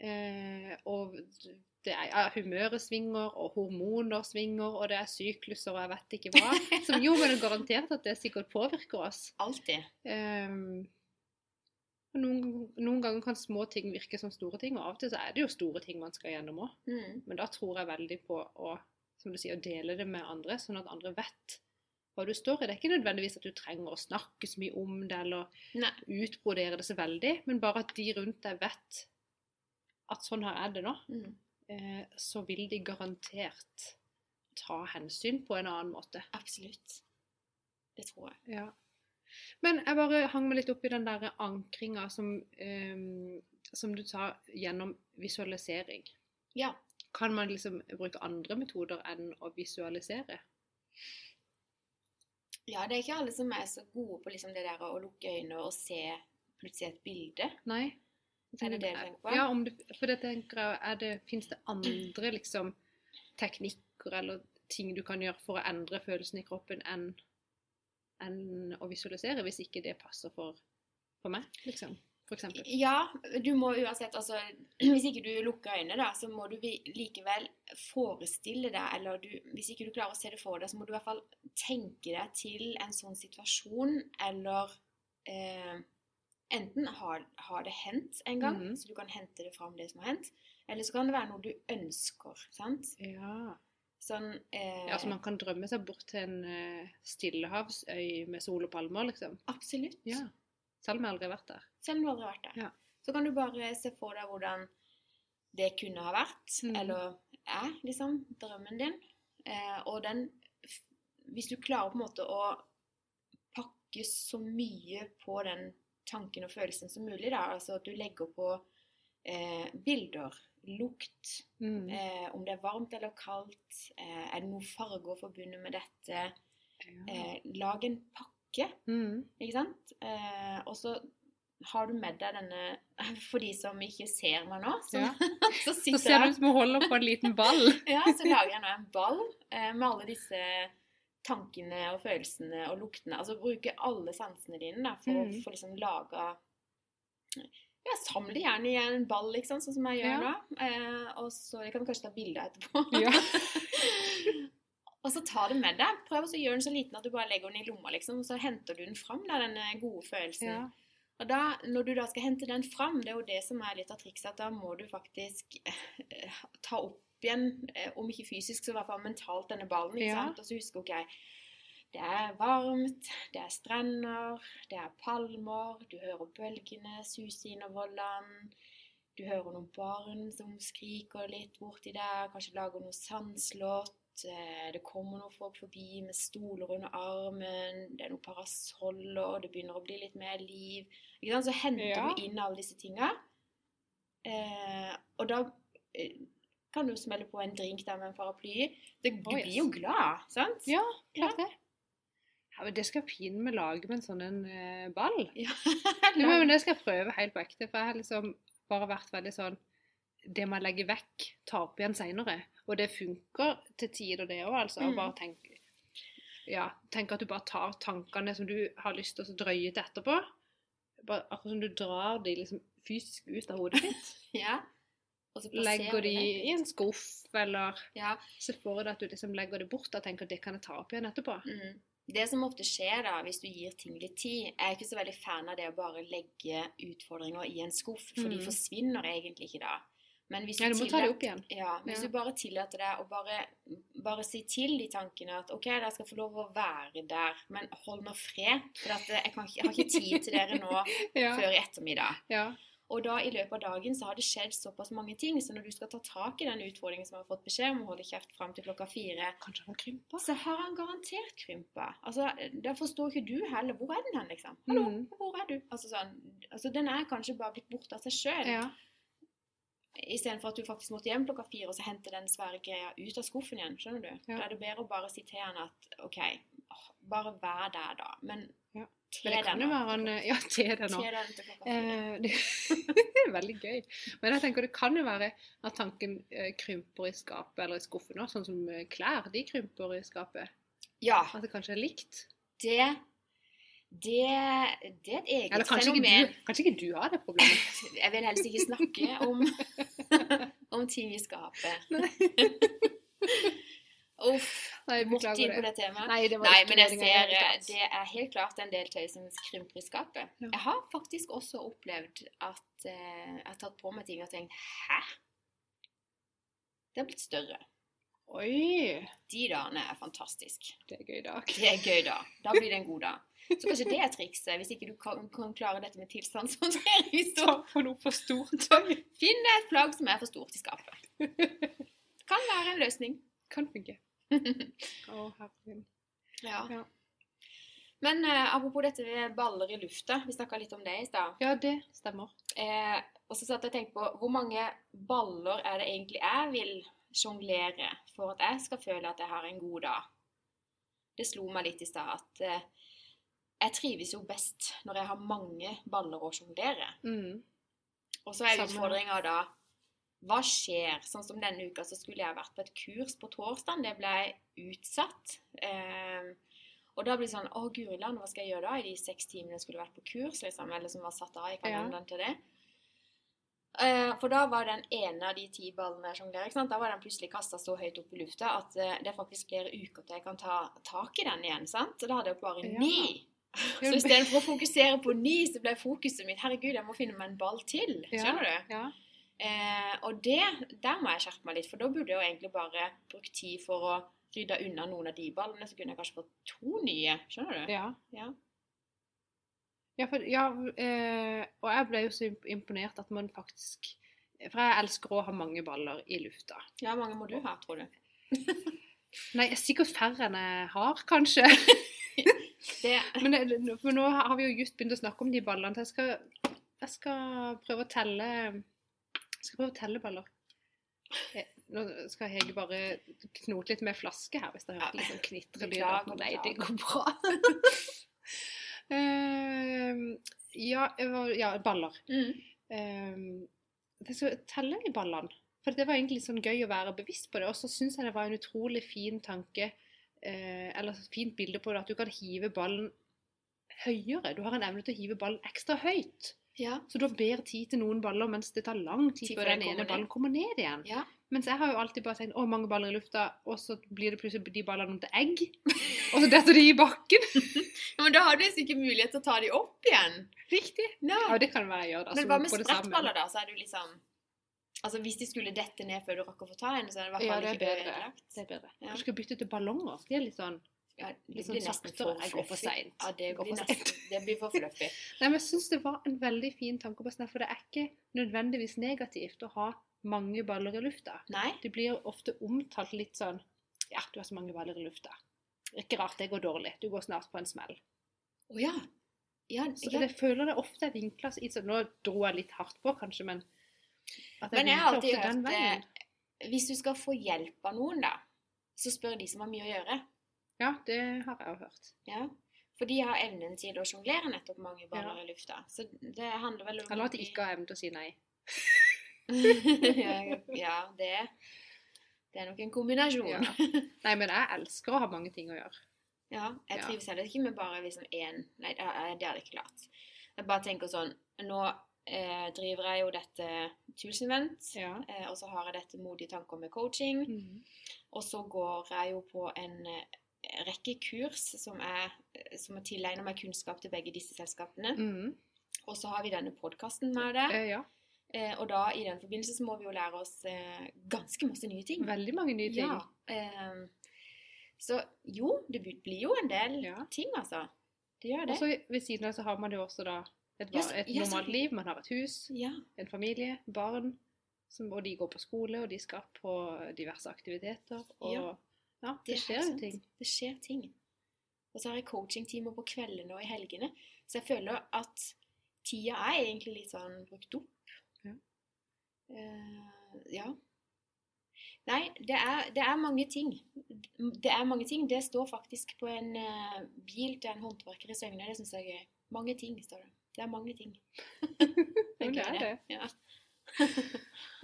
[0.00, 1.54] Eh, og det
[1.92, 6.52] ja, humøret svinger, og hormoner svinger, og det er sykluser og jeg vet ikke hva.
[6.86, 9.26] Som jo, men det er garantert at det sikkert påvirker oss.
[9.42, 9.84] Alltid.
[10.08, 10.86] Um,
[12.14, 12.40] noen,
[12.78, 15.34] noen ganger kan små ting virke som store ting, og av og til så er
[15.34, 16.74] det jo store ting man skal gjennom òg.
[16.90, 17.22] Mm.
[17.26, 18.74] Men da tror jeg veldig på å,
[19.20, 21.58] som du sier, å dele det med andre, sånn at andre vet
[22.14, 22.66] hva du står i.
[22.68, 25.90] Det er ikke nødvendigvis at du trenger å snakke så mye om det, eller Nei.
[26.22, 29.00] utbrodere det så veldig, men bare at de rundt deg vet
[30.12, 31.32] at sånn her er det nå, Mm.
[31.68, 33.90] Eh, så vil de garantert
[34.58, 36.22] ta hensyn på en annen måte.
[36.36, 37.00] Absolutt.
[37.96, 38.56] Det tror jeg.
[38.58, 38.68] Ja.
[39.62, 43.40] Men jeg bare hang meg litt opp i den der ankringa som, um,
[43.72, 46.04] som du sa gjennom visualisering.
[46.54, 46.74] Ja.
[47.14, 50.38] Kan man liksom bruke andre metoder enn å visualisere?
[52.66, 55.32] ja, det er ikke alle som er så gode på liksom det der å lukke
[55.36, 56.00] øynene og se
[56.60, 57.50] plutselig et bilde.
[57.68, 57.84] Nei?
[58.60, 59.34] Er det det du tenker på?
[59.34, 62.74] Ja, om det, for det tenker jeg, er det, finnes det andre liksom
[63.40, 64.42] teknikker eller
[64.72, 67.12] ting du kan gjøre for å endre følelsen i kroppen enn
[68.22, 70.56] enn å visualisere, hvis ikke det passer for,
[71.20, 71.96] for meg, liksom?
[72.24, 72.62] For eksempel.
[72.72, 73.10] Ja,
[73.44, 74.38] du må uansett altså,
[74.80, 77.50] Hvis ikke du lukker øynene, da, så må du likevel
[77.90, 80.86] forestille deg Eller du, hvis ikke du klarer å se det for deg, så må
[80.86, 81.20] du i hvert fall
[81.52, 84.72] tenke deg til en sånn situasjon, eller
[85.28, 85.76] eh,
[86.54, 88.74] Enten har, har det hendt en gang, mm.
[88.78, 90.30] så du kan hente det fram, det som har hendt,
[90.70, 92.44] eller så kan det være noe du ønsker.
[92.54, 92.94] sant?
[93.02, 93.56] Ja.
[94.04, 98.66] Sånn eh, ja, så man kan drømme seg bort til en eh, stillehavsøy med sol
[98.66, 99.38] og palmer, liksom?
[99.50, 99.96] Absolutt.
[100.08, 100.20] Ja.
[100.84, 101.68] Selv om jeg aldri har vært der.
[101.86, 102.58] Selv om du aldri har vært der.
[102.66, 102.70] Ja.
[103.04, 104.66] Så kan du bare se for deg hvordan
[105.56, 106.76] det kunne ha vært, mm.
[106.82, 108.96] eller er, liksom, drømmen din.
[109.44, 110.28] Eh, og den
[111.34, 112.42] Hvis du klarer på en måte å
[113.56, 115.70] pakke så mye på den
[116.06, 118.50] tanken og følelsen som mulig, da, altså at du legger på
[119.26, 120.34] eh, bilder,
[120.68, 121.88] lukt, Mm.
[121.90, 126.32] eh, om det er varmt eller kaldt, eh, er det noen farger forbundet med dette,
[127.08, 128.70] eh, lag en pakke.
[128.86, 129.24] Mm.
[129.40, 129.92] Ikke sant?
[130.02, 130.98] Eh, og så
[131.72, 132.78] har du med deg denne
[133.30, 135.14] For de som ikke ser meg nå, så, Ja.
[135.64, 137.62] så Så ser det ut som hun holder på en liten ball.
[137.88, 139.20] ja, Så lager jeg nå en ball
[139.50, 140.42] eh, med alle disse
[141.24, 143.18] tankene og følelsene og luktene.
[143.20, 145.22] Altså bruke alle sansene dine da, for mm.
[145.38, 146.32] å få liksom laga
[147.34, 150.32] ja, Samle gjerne i en ball, liksom, sånn som jeg gjør Ja.
[150.32, 150.58] nå.
[150.64, 152.84] Eh, og så jeg kan kanskje ta bilde etterpå.
[153.02, 153.12] Ja.
[155.04, 155.98] Og så ta det med deg.
[156.08, 158.22] Prøv å gjøre den så liten at du bare legger den i lomma, liksom.
[158.22, 160.48] Og så henter du den fram, da, den gode følelsen.
[160.48, 160.62] Ja.
[161.20, 163.76] Og da, når du da skal hente den fram, det er jo det som er
[163.78, 168.26] litt av trikset, at da må du faktisk eh, ta opp igjen, eh, om ikke
[168.28, 169.96] fysisk, så i hvert fall mentalt, denne ballen.
[169.98, 170.38] ikke sant?
[170.38, 170.92] Og så huske, ok,
[171.94, 174.40] det er varmt, det er strender,
[174.70, 178.54] det er palmer, du hører bølgene suse innover land,
[179.16, 184.82] du hører noen barn som skriker litt borti der, kanskje lager noe sandslått, eh, det
[184.82, 189.84] kommer noen folk forbi med stoler under armen, det er noen parasoller, det begynner å
[189.86, 190.86] bli litt mer liv.
[191.22, 191.42] Ikke?
[191.46, 192.08] Så henter Ja.
[192.12, 193.12] du inn alle disse tinga.
[194.24, 195.44] Eh, og da
[196.74, 198.68] kan du smelle på en drink der med en paraply.
[199.04, 199.44] Det, du Oh, yes.
[199.46, 200.66] blir jo glad, sant?
[200.70, 200.82] Ja,
[201.16, 201.50] klart det.
[202.54, 205.24] Ja, men Det skal pinadø lage med en sånn en eh, ball.
[205.44, 205.54] Ja.
[206.14, 208.34] Ja, men det skal jeg prøve helt på ekte, for jeg har liksom
[208.70, 209.56] bare vært veldig sånn
[210.24, 212.36] Det man legger vekk, tar opp igjen seinere.
[212.66, 214.80] Og det funker til tider, det òg, altså.
[214.86, 214.94] Mm.
[214.96, 215.50] Bare tenk
[216.48, 219.82] Ja, tenk at du bare tar tankene som du har lyst til å drøye til
[219.82, 220.16] etterpå.
[221.04, 224.08] Bare, akkurat som du drar de liksom fysisk ut av hodet ditt.
[224.44, 224.58] ja.
[225.36, 226.44] Og Legger de det.
[226.46, 228.16] i en skuff, eller Ja.
[228.38, 230.62] se for deg at du liksom legger det bort og tenker at det kan jeg
[230.62, 231.42] ta opp igjen etterpå.
[231.44, 231.80] Mm.
[232.06, 234.98] Det som ofte skjer da, hvis du gir ting litt tid Jeg er ikke så
[234.98, 238.44] veldig fan av det å bare legge utfordringer i en skuff, for de Mm.
[238.44, 239.80] forsvinner egentlig ikke da.
[240.30, 241.44] Men hvis Ja, du må ta det tillat- opp igjen.
[241.50, 242.02] Ja, hvis Ja.
[242.02, 243.46] du bare tillater deg å bare,
[243.96, 247.68] bare si til de tankene at OK, dere skal få lov å være der, men
[247.72, 250.68] hold nå fred, for jeg, kan ikke, jeg har ikke tid til dere nå
[251.40, 252.16] før i ettermiddag.
[252.94, 255.64] Og da i løpet av dagen så har det skjedd såpass mange ting, så når
[255.66, 258.30] du skal ta tak i den utfordringen som har fått beskjed om å holde kjeft
[258.38, 260.20] fram til klokka fire, Kanskje han krympa?
[260.22, 261.88] så har han garantert krympa.
[262.06, 262.28] Altså,
[262.62, 263.74] da forstår ikke du heller.
[263.80, 264.56] Hvor er den hen, liksom?
[264.68, 265.06] Hallo, Mm.
[265.18, 265.56] hvor er du?
[265.72, 266.14] Altså sånn,
[266.52, 268.46] altså den er kanskje bare blitt borte av seg sjøl.
[268.46, 268.70] Ja.
[270.10, 273.18] Istedenfor at du faktisk måtte hjem klokka fire og så hente den svære greia ut
[273.20, 273.76] av skuffen igjen.
[273.78, 274.32] skjønner du?
[274.32, 274.36] Ja.
[274.38, 276.18] Da er det bedre å bare si til han at OK,
[277.10, 278.14] bare vær der, da.
[278.22, 278.86] Men Ja.
[279.24, 280.72] Men det kan jo være en Ja, til.
[280.80, 280.94] Den.
[281.70, 283.80] Eh, det er veldig gøy.
[284.22, 285.30] Men jeg tenker det kan jo være
[285.64, 289.30] at tanken eh, krymper i skapet eller i skuffen òg, sånn som eh, klær.
[289.34, 290.52] De krymper i skapet.
[291.04, 292.26] Ja, At det kanskje er likt.
[292.62, 292.94] det
[293.94, 294.26] det,
[295.06, 297.82] det er et eget Eller kanskje ikke, du, kanskje ikke du har det problemet.
[298.02, 299.46] Jeg vil helst ikke snakke om,
[300.80, 301.78] om ting i skapet.
[304.30, 304.48] Uff.
[304.88, 305.72] Nei, Måtte inn på det.
[305.78, 306.08] temaet.
[306.10, 307.30] Nei, det var Nei, men jeg ser
[307.68, 310.32] det er helt klart en del tøy som krymper i skapet.
[310.44, 310.48] Ja.
[310.52, 314.52] Jeg har faktisk også opplevd at eh, jeg har tatt på meg ting og tenkt
[314.88, 314.98] Hæ?
[316.94, 317.58] Det har blitt større.
[318.34, 320.70] Oi, De dagene er fantastisk.
[320.88, 321.42] det er gøy dag.
[321.48, 322.18] Det er gøy, da.
[322.44, 323.18] Da blir det en god dag.
[323.44, 327.34] Så kanskje det er trikset, hvis ikke du kan, kan klare dette med tilstandshåndtering.
[327.36, 328.54] Så Ta noe for stort
[329.20, 331.10] finn deg et plagg som er for stort i skapet.
[332.30, 333.18] Kan være en løsning.
[333.52, 333.98] Kan funke.
[335.14, 335.84] Å, herregud.
[336.44, 336.64] Ja.
[336.70, 336.82] Ja.
[338.04, 341.38] Men eh, apropos dette med baller i lufta, vi snakka litt om det i stad.
[341.40, 342.34] Ja, det stemmer.
[342.56, 342.98] Eh,
[343.28, 346.74] og så satt jeg og tenkte på hvor mange baller er det egentlig jeg vil
[347.14, 350.10] sjonglere for at jeg skal føle at jeg har en god dag.
[351.16, 352.68] Det slo meg litt i stad at eh,
[353.64, 356.90] jeg trives jo best når jeg har mange baller å sjonglere.
[357.06, 357.40] Mm.
[358.24, 359.38] Og så er utfordringa da
[360.24, 361.02] Hva skjer?
[361.04, 363.82] Sånn som denne uka så skulle jeg vært på et kurs på torsdag.
[363.84, 364.14] Det ble
[364.70, 365.38] utsatt.
[365.60, 366.32] Eh,
[366.94, 368.96] og da blir det sånn Å, guri land, hva skal jeg gjøre da i de
[368.96, 370.42] seks timene jeg skulle vært på kurs?
[370.46, 372.34] liksom, Eller som var satt av i kalenderen til det.
[373.82, 377.00] Eh, for da var den ene av de ti ballene jeg sjonglerer, da var den
[377.02, 380.14] plutselig kasta så høyt opp i lufta at eh, det er faktisk flere uker til
[380.14, 381.66] jeg kan ta tak i den igjen.
[381.66, 381.96] sant?
[381.98, 382.78] Så da hadde jeg bare Ja.
[382.78, 383.26] ni.
[383.82, 387.28] Så istedenfor å fokusere på ni, så ble fokuset mitt Herregud, jeg må finne meg
[387.32, 388.00] en ball til.
[388.10, 388.72] Skjønner du?
[388.74, 388.84] Ja.
[389.42, 390.42] Eh, og det,
[390.82, 393.62] der må jeg skjerpe meg litt, for da burde jeg jo egentlig bare brukt tid
[393.64, 393.96] for å
[394.34, 397.18] rydde unna noen av de ballene, så kunne jeg kanskje fått to nye.
[397.32, 397.72] Skjønner du?
[397.72, 397.86] ja.
[398.14, 398.32] Ja.
[399.94, 403.92] Ja, for, ja eh, og jeg ble jo så imponert at man faktisk
[404.50, 406.58] For jeg elsker å ha mange baller i lufta.
[406.82, 408.00] Ja, Hvor mange må du ha, tror du?
[409.38, 411.46] Nei, sikkert færre enn jeg har, kanskje.
[412.84, 415.74] Det, Men det, for nå har vi jo just begynt å snakke om de ballene,
[415.76, 418.28] så jeg skal, jeg skal prøve å telle
[419.44, 420.24] Jeg skal prøve å telle baller.
[421.36, 422.78] Eh, Nå skal Hege bare
[423.44, 424.98] knote litt med flaske her, hvis det høres Ja.
[424.98, 425.74] litt sånn knitrelyd.
[425.74, 427.04] Beklager, Nei, det går bra.
[428.92, 430.16] uh,
[430.72, 431.96] ja, var- ja, baller.
[432.08, 432.32] mm.
[432.74, 433.46] Uh,
[434.04, 435.28] jeg skal telle i ballene.
[435.64, 437.48] For det var egentlig sånn gøy å være bevisst på det.
[437.48, 439.70] Og så syns jeg det var en utrolig fin tanke,
[440.24, 442.90] uh, eller fint bilde på det, at du kan hive ballen
[443.84, 444.34] høyere.
[444.36, 446.34] Du har en evne til å hive ballen ekstra høyt.
[446.60, 446.78] Ja.
[446.88, 449.48] Så du har bedre tid til noen baller, mens det tar lang tid Tid før
[449.54, 450.84] den ene ballen kommer ned igjen.
[450.86, 451.04] ja.
[451.34, 454.12] Mens jeg har jo alltid bare tenkt å, mange baller i lufta, og så blir
[454.14, 455.40] det plutselig de ballene til egg.
[456.14, 457.24] Og så detter de i bakken.
[458.04, 460.28] Men da har du liksom ikke mulighet til å ta de opp igjen.
[460.52, 460.86] Riktig.
[461.02, 461.18] Nei.
[461.32, 462.04] Ja, det kan være jeg gjør.
[462.06, 463.24] da, Men hva med sprettballer, da?
[463.32, 463.94] Så er det jo liksom
[464.84, 467.06] Altså, Hvis de skulle dette ned før du rakk å få ta en, så er
[467.06, 467.82] det i hvert Ja, fall det er ikke bedre.
[467.96, 468.22] ødelagt.
[468.34, 468.70] Det er bedre.
[468.84, 468.92] Ja.
[468.92, 470.02] Du skal bytte til ballonger.
[470.06, 470.58] De er litt sånn
[470.96, 472.94] Ja, det nesten for Jeg går for seint.
[473.02, 474.86] Ja, det blir nesten Det blir for fluffy.
[475.20, 477.88] Nei, men jeg syns det var en veldig fin tanke på for det er ikke
[478.14, 479.72] nødvendigvis negativt å ha
[480.06, 481.16] mange baller i lufta.
[481.34, 481.50] Nei?
[481.62, 483.40] Det blir ofte omtalt litt sånn
[483.90, 485.10] Ja, du har så mange baller i lufta.
[485.74, 486.76] Ikke rart det går dårlig.
[486.80, 487.74] Du går snart på en smell.
[488.54, 488.74] Å ja.
[489.50, 490.00] Ja, Så ja.
[490.06, 493.26] jeg føler det ofte er vinkla i sånn Nå dro jeg litt hardt på, kanskje,
[493.28, 493.42] men
[494.40, 498.14] det Men jeg har alltid hørt eh, Hvis du skal få hjelp av noen, da,
[498.78, 499.98] så spør de som har mye å gjøre.
[500.60, 501.92] Ja, det har jeg jo hørt.
[502.06, 502.22] Ja.
[502.78, 505.60] For de har evnen til å sjonglere nettopp mange baller i lufta.
[505.70, 508.08] Så det handler vel om Eller at de ikke har evnen til å si nei.
[509.28, 511.12] ja, ja, det,
[512.32, 513.28] det er nok en kombinasjon.
[513.30, 513.40] Ja.
[514.04, 515.82] Nei, men jeg elsker å ha mange ting å gjøre.
[516.34, 516.86] Ja, jeg Ja.
[516.88, 519.84] trives heller ikke med bare liksom én Nei, det det er ikke klart.
[520.36, 521.12] Jeg bare tenker sånn
[521.46, 521.60] Nå
[522.06, 523.48] eh, driver jeg jo dette
[524.00, 524.96] Tusenvendt, Ja.
[525.08, 527.22] eh, og så har jeg dette Modige tanker med coaching.
[527.28, 527.62] Mhm.
[528.12, 530.04] Og så går jeg jo på en eh,
[530.66, 532.12] rekke kurs som er,
[532.60, 534.94] som er tilegner meg kunnskap til begge disse selskapene.
[534.98, 535.34] Mm.
[535.86, 537.48] Og så har vi denne podkasten med det.
[537.52, 537.82] Eh, ja.
[538.34, 541.68] Eh, og da i den forbindelse så må vi jo lære oss eh, ganske masse
[541.70, 542.06] nye ting.
[542.06, 542.88] Veldig mange nye ting.
[542.88, 543.00] Ja.
[543.30, 543.84] ehm,
[544.80, 547.04] så jo, det blir jo en del Ja.
[547.10, 547.66] ting, altså.
[548.22, 548.56] Det gjør det.
[548.56, 550.18] Og så ved siden av så har man jo også da
[550.58, 551.72] et, et så- normalt liv.
[551.72, 554.18] Man har et hus, en familie, barn.
[554.68, 556.52] Som, og de går på skole, og de skal på
[556.96, 558.02] diverse aktiviteter.
[558.20, 558.56] Og
[559.04, 559.96] Ja, det, det, er skjer jo ting.
[560.18, 560.84] Det skjer ting.
[561.74, 563.90] Og så har jeg coachingtimer på kveldene og i helgene.
[564.26, 565.24] Så jeg føler at
[565.84, 567.96] tida er egentlig litt sånn brukt opp.
[568.24, 568.36] Ja.
[569.34, 570.46] Uh, ja.
[571.84, 573.52] Nei, det er, det er mange ting.
[574.16, 575.04] Det er mange ting.
[575.10, 578.46] Det står faktisk på en uh, bil til en håndverker i Søgne.
[578.48, 579.06] Det syns jeg er gøy.
[579.36, 580.12] Mange ting, står det.
[580.34, 580.96] Det er mange ting.
[582.24, 582.76] Det er det.
[582.88, 583.06] Ja.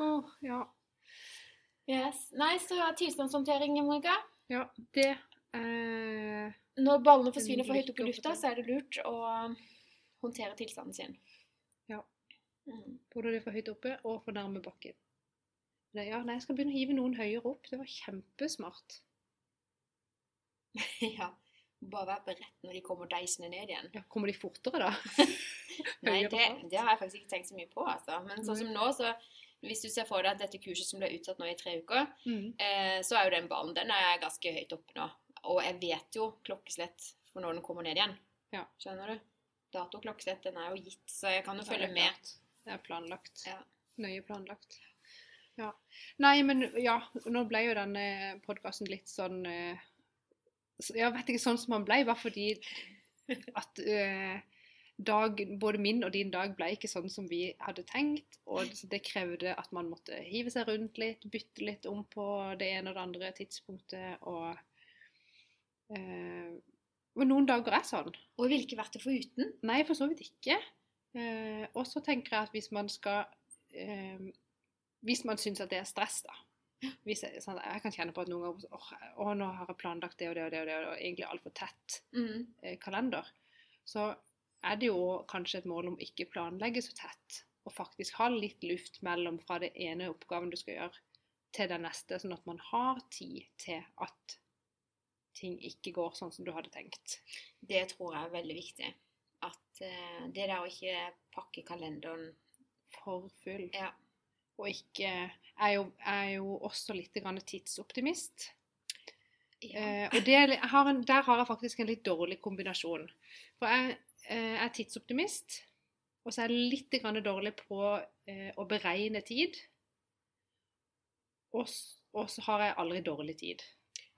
[0.00, 0.62] oh, ja.
[1.90, 2.30] Yes.
[2.38, 4.14] Nei, så tilstandshåndtering, Monica.
[4.50, 4.64] Ja,
[4.96, 5.10] det
[5.56, 9.14] eh, Når ballene forsvinner for høyt opp i lufta, så er det lurt å
[10.24, 11.14] håndtere tilstanden sin.
[11.90, 12.00] Ja.
[12.66, 12.98] Mm.
[13.12, 14.96] Både det for høyt oppe og for nærme bakken.
[15.90, 17.70] Det, ja, nei, jeg skal begynne å hive noen høyere opp.
[17.70, 19.00] Det var kjempesmart.
[21.18, 21.30] ja.
[21.80, 23.88] Bare være beredt når de kommer deisende ned igjen.
[23.96, 24.90] Ja, kommer de fortere, da?
[26.06, 28.18] Nei, det, det har jeg faktisk ikke tenkt så mye på, altså.
[28.26, 29.14] Men sånn som nå, så
[29.62, 32.06] hvis du ser for deg at dette kurset som ble utsatt nå i tre uker,
[32.26, 32.54] Mm.
[32.58, 35.10] eh, så er jo den ballen den er ganske høyt oppe nå.
[35.44, 38.16] Og jeg vet jo klokkeslett for når den kommer ned igjen.
[38.52, 38.64] Ja.
[38.78, 39.20] Skjønner du?
[39.72, 42.30] Dato og klokkeslett den er jo gitt, så jeg kan jo følge med.
[42.64, 43.44] Det er planlagt.
[43.46, 43.58] Ja.
[44.00, 44.78] Nøye planlagt.
[45.58, 45.72] Ja.
[46.18, 46.96] Nei, men ja,
[47.26, 49.76] nå ble jo denne podkasten litt sånn eh,
[50.96, 52.54] Jeg vet ikke sånn som han ble, bare fordi
[53.54, 54.40] At eh,
[55.06, 58.38] dag, både min og din dag ble ikke sånn som vi hadde tenkt.
[58.46, 62.26] Og det krevde at man måtte hive seg rundt litt, bytte litt om på
[62.60, 64.18] det ene og det andre tidspunktet.
[64.28, 64.58] Og,
[65.96, 66.50] eh,
[67.20, 68.12] noen dager er sånn.
[68.38, 69.52] Og jeg ville ikke vært det foruten.
[69.68, 70.58] Nei, for så vidt ikke.
[71.14, 73.24] Eh, og så tenker jeg at hvis man skal
[73.74, 74.30] eh,
[75.02, 76.34] Hvis man syns at det er stress, da.
[77.04, 79.78] Hvis jeg, sånn, jeg kan kjenne på at noen ganger åh, åh, nå har jeg
[79.80, 82.46] planlagt det og det og det, og det, og egentlig altfor tett Mm.
[82.62, 83.24] eh, kalender.
[83.84, 84.14] Så
[84.66, 88.64] er det jo kanskje et mål om ikke planlegge så tett, og faktisk ha litt
[88.66, 91.06] luft mellom fra det ene oppgaven du skal gjøre,
[91.54, 94.36] til den neste, sånn at man har tid til at
[95.36, 97.18] ting ikke går sånn som du hadde tenkt.
[97.60, 98.90] Det tror jeg er veldig viktig.
[99.46, 102.30] At uh, det der å ikke pakke kalenderen
[103.00, 103.68] For full.
[103.72, 103.92] Ja.
[104.60, 105.30] Og ikke Jeg
[105.62, 108.50] er jo, er jo også litt grann tidsoptimist.
[109.60, 110.36] Uh, og det,
[110.72, 113.06] har en, der har jeg faktisk en litt dårlig kombinasjon.
[113.60, 113.96] For jeg
[114.36, 115.60] er tidsoptimist,
[116.24, 117.80] og så er jeg litt dårlig på
[118.28, 119.56] eh, å beregne tid.
[121.56, 121.66] Og,
[122.14, 123.62] og så har jeg aldri dårlig tid.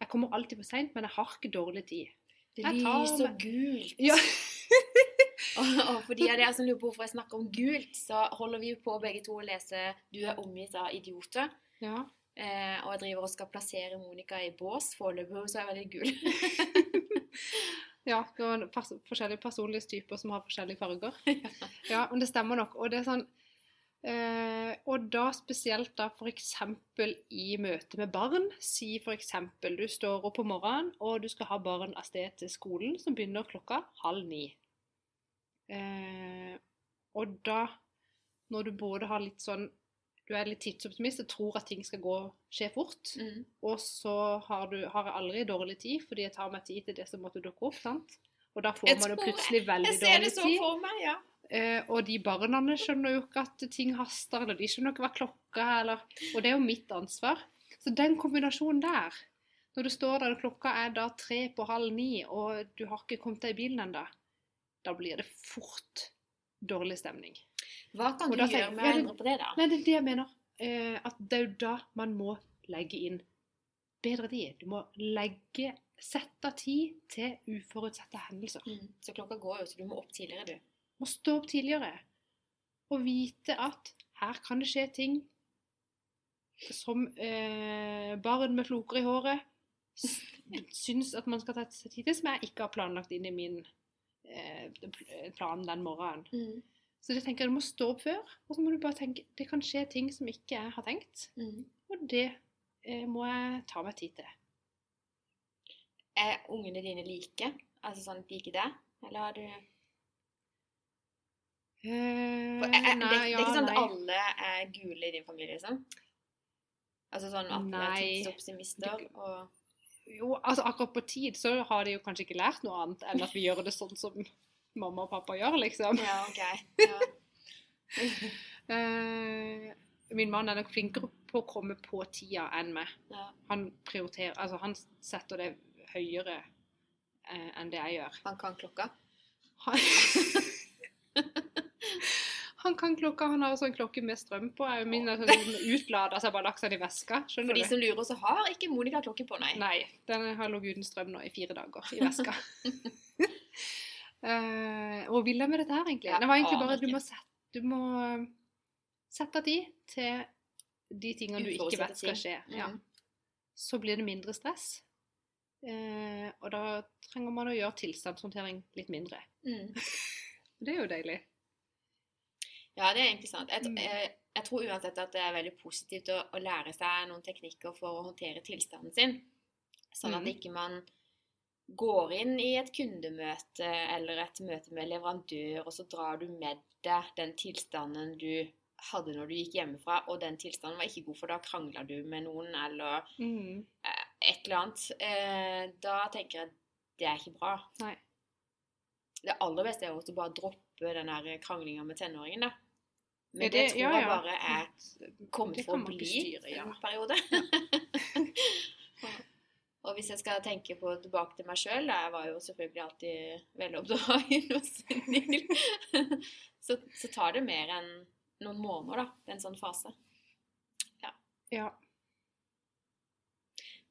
[0.02, 2.10] Jeg kommer alltid for seint, men jeg har ikke dårlig tid.
[2.56, 3.94] Det Jeg lyser med- gult.
[3.98, 4.18] Ja.
[5.58, 8.22] Og, og for de av dere som lurer på hvorfor jeg snakker om gult, så
[8.38, 11.50] holder vi jo på begge to å lese 'Du er omgitt av idioter'.
[11.82, 12.06] ja.
[12.36, 14.94] Eh, og jeg driver og skal plassere Monica i bås.
[14.96, 17.01] Foreløpig så er jeg veldig gul.
[18.08, 21.14] Ja, det var pers forskjellige personlighetstyper som har forskjellige farger.
[21.92, 22.74] Ja, men det stemmer nok.
[22.74, 23.22] Og det er sånn
[24.02, 26.50] eh, Og da spesielt da f.eks.
[27.30, 28.48] i møte med barn.
[28.58, 29.30] Si f.eks.
[29.62, 33.14] du står opp om morgenen, og du skal ha barn av sted til skolen, som
[33.14, 34.48] begynner klokka halv ni.
[35.70, 36.58] Eh,
[37.14, 37.68] og da,
[38.50, 39.68] når du både har litt sånn
[40.28, 42.16] Du er litt tidsoptimist og tror at ting skal gå
[42.52, 43.14] skje fort.
[43.18, 43.42] Mm.
[43.66, 44.14] Og så
[44.46, 47.24] har, du, har jeg aldri dårlig tid, fordi jeg tar meg tid til det som
[47.24, 47.80] måtte dukke opp.
[47.80, 48.16] sant?
[48.52, 50.58] Og da får Jeg man jo plutselig veldig Jeg ser det dårlig så tid.
[50.62, 51.16] for meg, ja.
[51.52, 55.12] Eh, og de barna skjønner jo ikke at ting haster, eller de skjønner ikke hva
[55.16, 57.42] klokka er, eller Og det er jo mitt ansvar.
[57.82, 59.20] Så den kombinasjonen der,
[59.76, 63.02] når du står der og klokka er da tre på halv ni, og du har
[63.02, 64.04] ikke kommet deg i bilen ennå,
[64.84, 66.10] da blir det fort
[66.60, 67.34] dårlig stemning.
[67.96, 69.52] Hva kan du gjøre tenker- med å endre på det, da?
[69.56, 70.34] Nei, det er det jeg mener.
[70.58, 72.36] Eh, at det er jo da man må
[72.68, 73.22] legge inn
[74.02, 74.58] bedre tid.
[74.58, 78.60] Du må legge Sette tid til uforutsette hendelser.
[78.66, 78.88] Mm.
[79.00, 80.56] Så klokka går jo, så du må opp tidligere, du.
[80.98, 81.92] Må stå opp tidligere.
[82.90, 85.20] Og vite at her kan det skje ting
[86.74, 89.46] som eh, barn med floker i håret
[90.72, 93.34] syns at man skal ta seg tid til, som jeg ikke har planlagt inn i
[93.34, 93.58] min
[94.24, 94.70] eh,
[95.36, 96.24] plan den morgenen.
[96.32, 96.62] Mm.
[97.02, 99.48] Så jeg tenker du må stå opp før, og så må du bare tenke det
[99.50, 101.26] kan skje ting som ikke jeg har tenkt.
[101.34, 101.64] Mm.
[101.90, 104.30] Og det eh, må jeg ta meg tid til.
[106.22, 107.50] Er ungene dine like?
[107.82, 108.80] Altså sånn like deg?
[109.02, 109.44] Eller har du
[111.82, 115.24] Eh, For, er, nei, det, det er ikke sånn at alle er gule i din
[115.26, 115.80] familie, liksom?
[117.12, 118.04] Altså sånn at alle er Nei.
[118.22, 119.58] tidsoptimister og
[120.12, 123.22] Jo, altså akkurat på tid så har de jo kanskje ikke lært noe annet enn
[123.26, 124.14] at vi gjør det sånn som
[124.74, 125.98] mamma og pappa gjør, liksom.
[126.02, 126.40] Ja, OK.
[126.86, 126.98] Ja.
[128.72, 129.72] Eh,
[130.14, 132.88] min mann er nok flinkere på å komme på tida enn meg.
[133.10, 133.24] ja.
[133.50, 135.48] Han prioriterer Altså, han setter det
[135.92, 138.20] høyere eh, enn det jeg gjør.
[138.24, 138.86] Han kan klokka?
[139.66, 139.78] Han,
[142.64, 144.64] han kan klokka, han har sånn klokke med strøm på.
[144.70, 147.24] Jeg- Min er sånn utlada, så jeg bare lagt den i veska.
[147.34, 147.68] For de du?
[147.68, 149.54] som lurer, så har ikke Monica klokke på, nei.
[149.58, 152.34] Nei, den har ligget uten strøm nå i fire dager i veska.
[154.22, 156.10] Eh, og vil jeg med dette her, egentlig?
[156.12, 157.80] Ja, det var egentlig bare at du må, sette, du må
[159.12, 160.22] sette tid til
[161.02, 162.36] de tingene du ikke vet skal skje.
[162.54, 162.68] Ja.
[162.70, 162.78] Mm.
[163.58, 164.82] Så blir det mindre stress.
[165.62, 166.62] Uh, og da
[167.06, 169.20] trenger man å gjøre tilstandshåndtering litt mindre.
[169.46, 169.68] Mm.
[170.62, 171.18] Det er jo deilig.
[172.78, 173.50] Ja, det er egentlig sant.
[173.50, 173.76] Jeg, Mm.
[173.82, 177.74] jeg, jeg tror uansett at det er veldig positivt å, å lære seg noen teknikker
[177.76, 179.16] for å håndtere tilstanden sin.
[179.92, 180.30] Sånn at Mm.
[180.32, 180.78] ikke man
[181.78, 186.60] går inn i et kundemøte eller et møte med leverandør, og så drar du med
[186.84, 188.46] deg den tilstanden du
[188.90, 192.00] hadde når du gikk hjemmefra, og den tilstanden var ikke god, for da krangla du
[192.04, 193.60] med noen eller Mm.
[193.84, 194.90] eh, et eller annet.
[194.98, 196.50] Eh, da tenker jeg
[196.98, 197.54] det er ikke bra.
[197.80, 197.94] Nei.
[199.22, 202.50] Det aller beste er å bare droppe den kranglinga med tenåringen, da.
[203.34, 204.08] Men det, det- tror ja, jeg ja.
[204.08, 204.66] bare er
[205.30, 206.64] kommet for å bli ja.
[206.66, 207.14] en periode.
[209.92, 213.42] og hvis jeg skal tenke på tilbake til meg sjøl, jeg var jo selvfølgelig alltid
[213.60, 215.42] veloppdragen og snill,
[216.64, 217.90] så, så tar det mer enn
[218.42, 219.92] noen måneder, da, en sånn fase.
[221.52, 221.68] Ja.